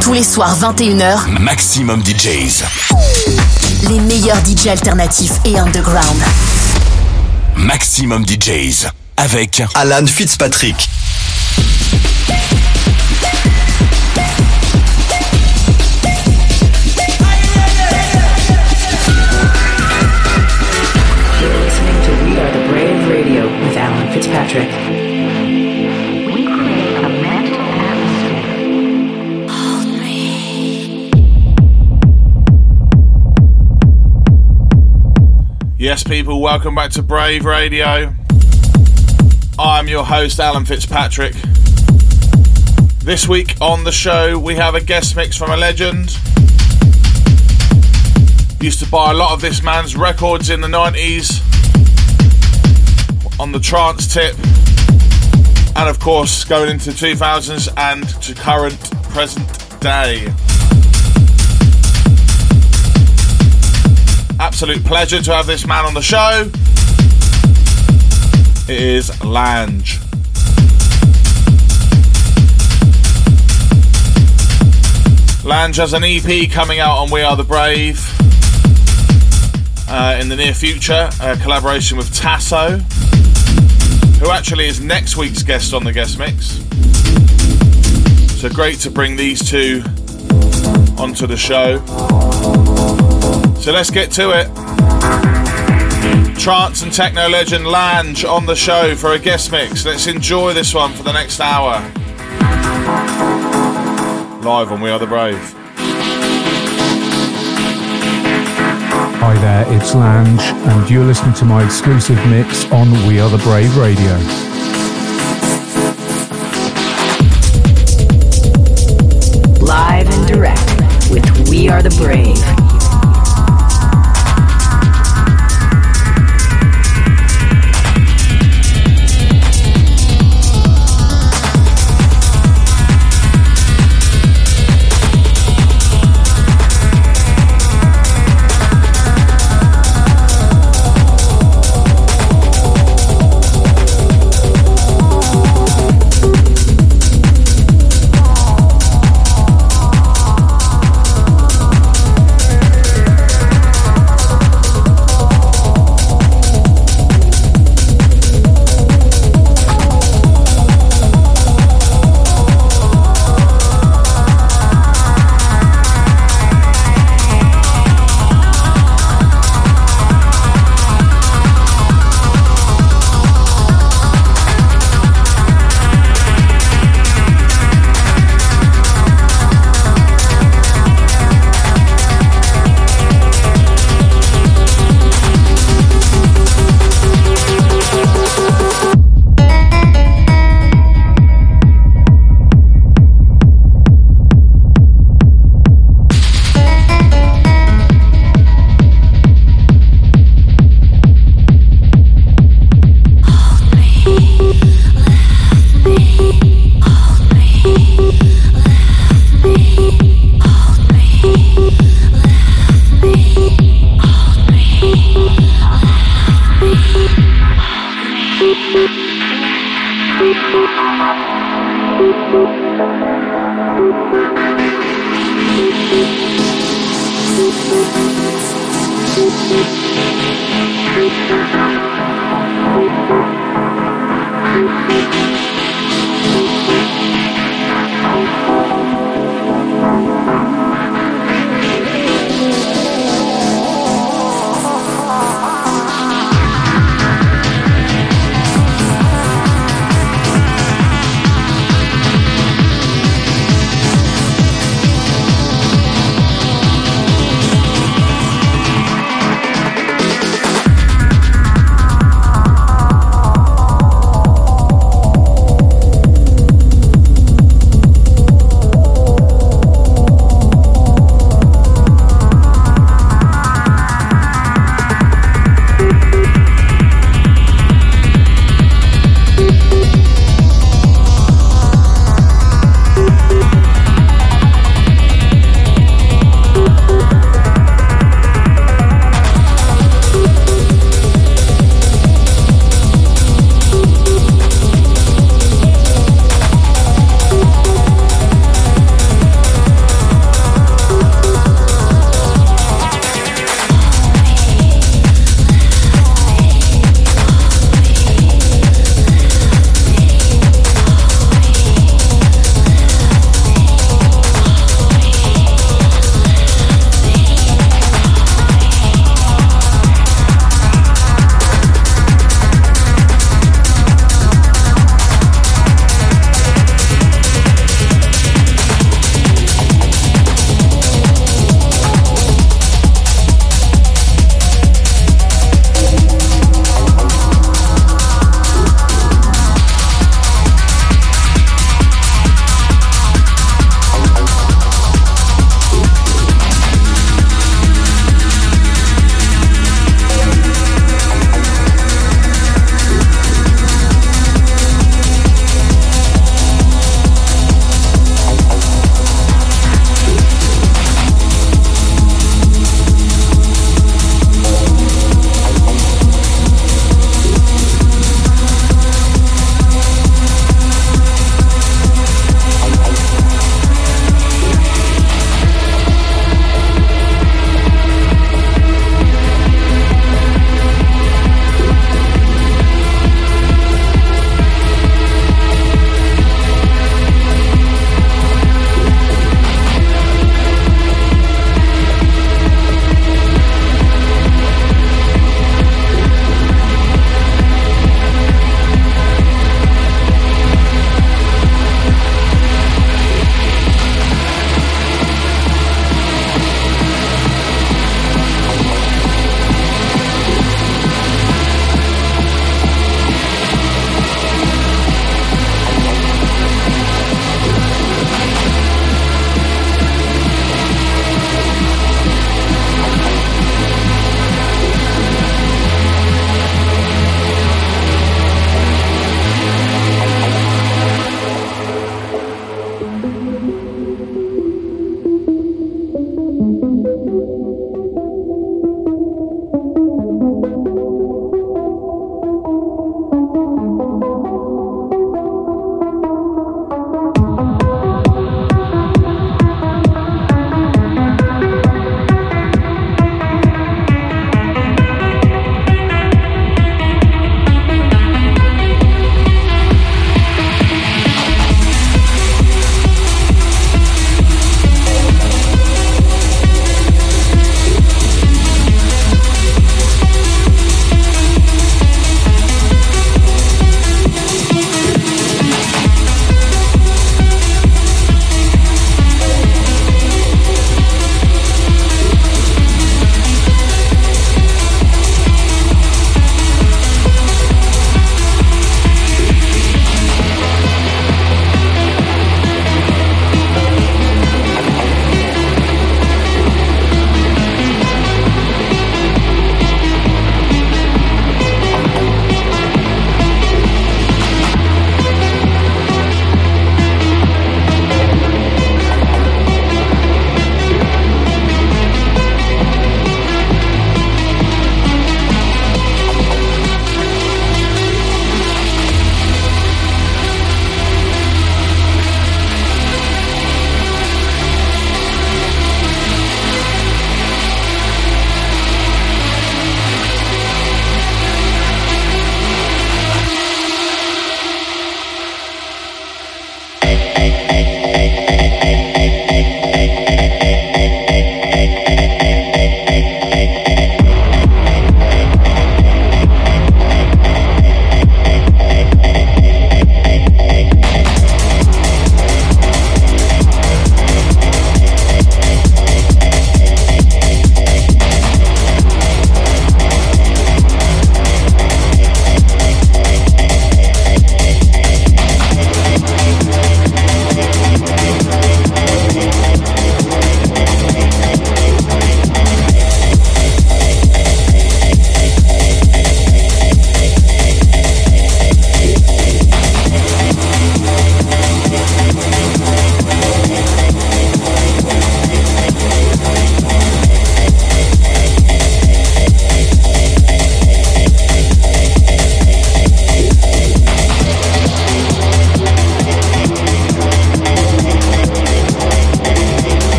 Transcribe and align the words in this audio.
Tous 0.00 0.12
les 0.12 0.22
soirs 0.22 0.56
21h, 0.58 1.40
Maximum 1.40 2.02
DJs. 2.02 2.64
Les 3.88 4.00
meilleurs 4.00 4.38
DJs 4.44 4.68
alternatifs 4.68 5.32
et 5.44 5.58
underground. 5.58 6.22
Maximum 7.56 8.24
DJs 8.26 8.86
avec 9.16 9.62
Alan 9.74 10.06
Fitzpatrick. 10.06 10.88
You're 24.50 24.87
people, 36.28 36.42
welcome 36.42 36.74
back 36.74 36.90
to 36.90 37.00
Brave 37.00 37.46
Radio. 37.46 38.12
I'm 39.58 39.88
your 39.88 40.04
host, 40.04 40.38
Alan 40.38 40.66
Fitzpatrick. 40.66 41.32
This 42.98 43.26
week 43.26 43.58
on 43.62 43.84
the 43.84 43.92
show, 43.92 44.38
we 44.38 44.54
have 44.56 44.74
a 44.74 44.80
guest 44.82 45.16
mix 45.16 45.38
from 45.38 45.50
a 45.50 45.56
legend. 45.56 46.18
Used 48.60 48.78
to 48.80 48.90
buy 48.90 49.12
a 49.12 49.14
lot 49.14 49.32
of 49.32 49.40
this 49.40 49.62
man's 49.62 49.96
records 49.96 50.50
in 50.50 50.60
the 50.60 50.68
90s 50.68 51.40
on 53.40 53.50
the 53.50 53.60
trance 53.60 54.12
tip, 54.12 54.36
and 55.78 55.88
of 55.88 55.98
course, 55.98 56.44
going 56.44 56.68
into 56.68 56.90
2000s 56.90 57.72
and 57.78 58.06
to 58.20 58.34
current 58.34 58.78
present 59.12 59.80
day. 59.80 60.30
Absolute 64.60 64.84
pleasure 64.84 65.22
to 65.22 65.32
have 65.32 65.46
this 65.46 65.64
man 65.68 65.84
on 65.84 65.94
the 65.94 66.02
show. 66.02 66.50
It 68.68 68.82
is 68.82 69.08
Lange. 69.22 69.84
Lange 75.44 75.76
has 75.76 75.92
an 75.92 76.02
EP 76.02 76.50
coming 76.50 76.80
out 76.80 76.96
on 76.96 77.08
We 77.08 77.22
Are 77.22 77.36
the 77.36 77.44
Brave 77.44 78.04
uh, 79.88 80.18
in 80.20 80.28
the 80.28 80.34
near 80.34 80.54
future, 80.54 81.08
a 81.20 81.36
collaboration 81.36 81.96
with 81.96 82.12
Tasso, 82.12 82.78
who 84.18 84.32
actually 84.32 84.66
is 84.66 84.80
next 84.80 85.16
week's 85.16 85.44
guest 85.44 85.72
on 85.72 85.84
the 85.84 85.92
guest 85.92 86.18
mix. 86.18 86.58
So 88.40 88.48
great 88.48 88.80
to 88.80 88.90
bring 88.90 89.14
these 89.14 89.48
two 89.48 89.84
onto 90.98 91.28
the 91.28 91.36
show. 91.36 92.27
So 93.68 93.74
let's 93.74 93.90
get 93.90 94.10
to 94.12 94.30
it. 94.30 94.46
Trance 96.38 96.80
and 96.80 96.90
techno 96.90 97.28
legend 97.28 97.66
Lange 97.66 98.24
on 98.24 98.46
the 98.46 98.56
show 98.56 98.94
for 98.94 99.12
a 99.12 99.18
guest 99.18 99.52
mix. 99.52 99.84
Let's 99.84 100.06
enjoy 100.06 100.54
this 100.54 100.72
one 100.72 100.94
for 100.94 101.02
the 101.02 101.12
next 101.12 101.38
hour. 101.38 101.74
Live 104.42 104.72
on 104.72 104.80
We 104.80 104.88
Are 104.88 104.98
the 104.98 105.06
Brave. 105.06 105.52
Hi 109.20 109.34
there, 109.34 109.66
it's 109.76 109.94
Lange, 109.94 110.40
and 110.40 110.88
you're 110.90 111.04
listening 111.04 111.34
to 111.34 111.44
my 111.44 111.62
exclusive 111.62 112.16
mix 112.30 112.64
on 112.72 112.90
We 113.06 113.20
Are 113.20 113.28
the 113.28 113.36
Brave 113.36 113.76
Radio. 113.76 114.16
Live 119.62 120.08
and 120.08 120.26
direct 120.26 121.10
with 121.10 121.50
We 121.50 121.68
Are 121.68 121.82
the 121.82 121.94
Brave. 122.02 122.57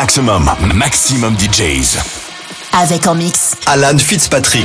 Maximum, 0.00 0.50
maximum 0.74 1.36
DJs. 1.36 1.98
Avec 2.72 3.06
en 3.06 3.14
mix. 3.14 3.54
Alan 3.66 3.98
Fitzpatrick. 3.98 4.64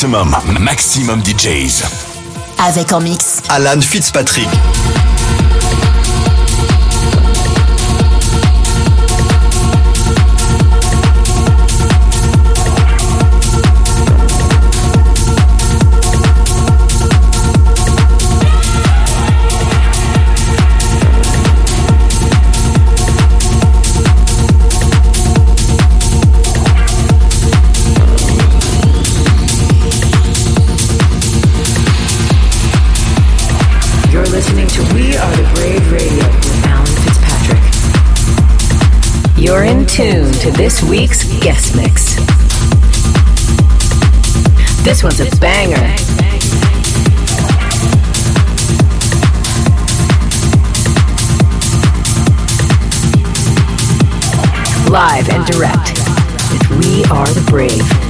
Maximum, 0.00 0.34
maximum 0.60 1.20
DJs. 1.22 1.84
Avec 2.66 2.90
en 2.90 3.00
mix. 3.00 3.42
Alan 3.50 3.82
Fitzpatrick. 3.82 4.48
Tune 40.00 40.32
to 40.32 40.50
this 40.52 40.82
week's 40.82 41.24
guest 41.40 41.76
mix. 41.76 42.14
This 44.82 45.02
one's 45.02 45.20
a 45.20 45.28
banger. 45.36 45.76
Live 54.90 55.28
and 55.28 55.44
direct 55.44 55.98
with 56.50 56.70
We 56.78 57.04
Are 57.10 57.26
the 57.34 57.44
Brave. 57.50 58.09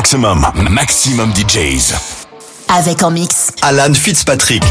Maximum, 0.00 0.46
maximum 0.70 1.30
DJs. 1.34 1.92
Avec 2.68 3.02
en 3.02 3.10
mix 3.10 3.52
Alan 3.60 3.92
Fitzpatrick. 3.92 4.62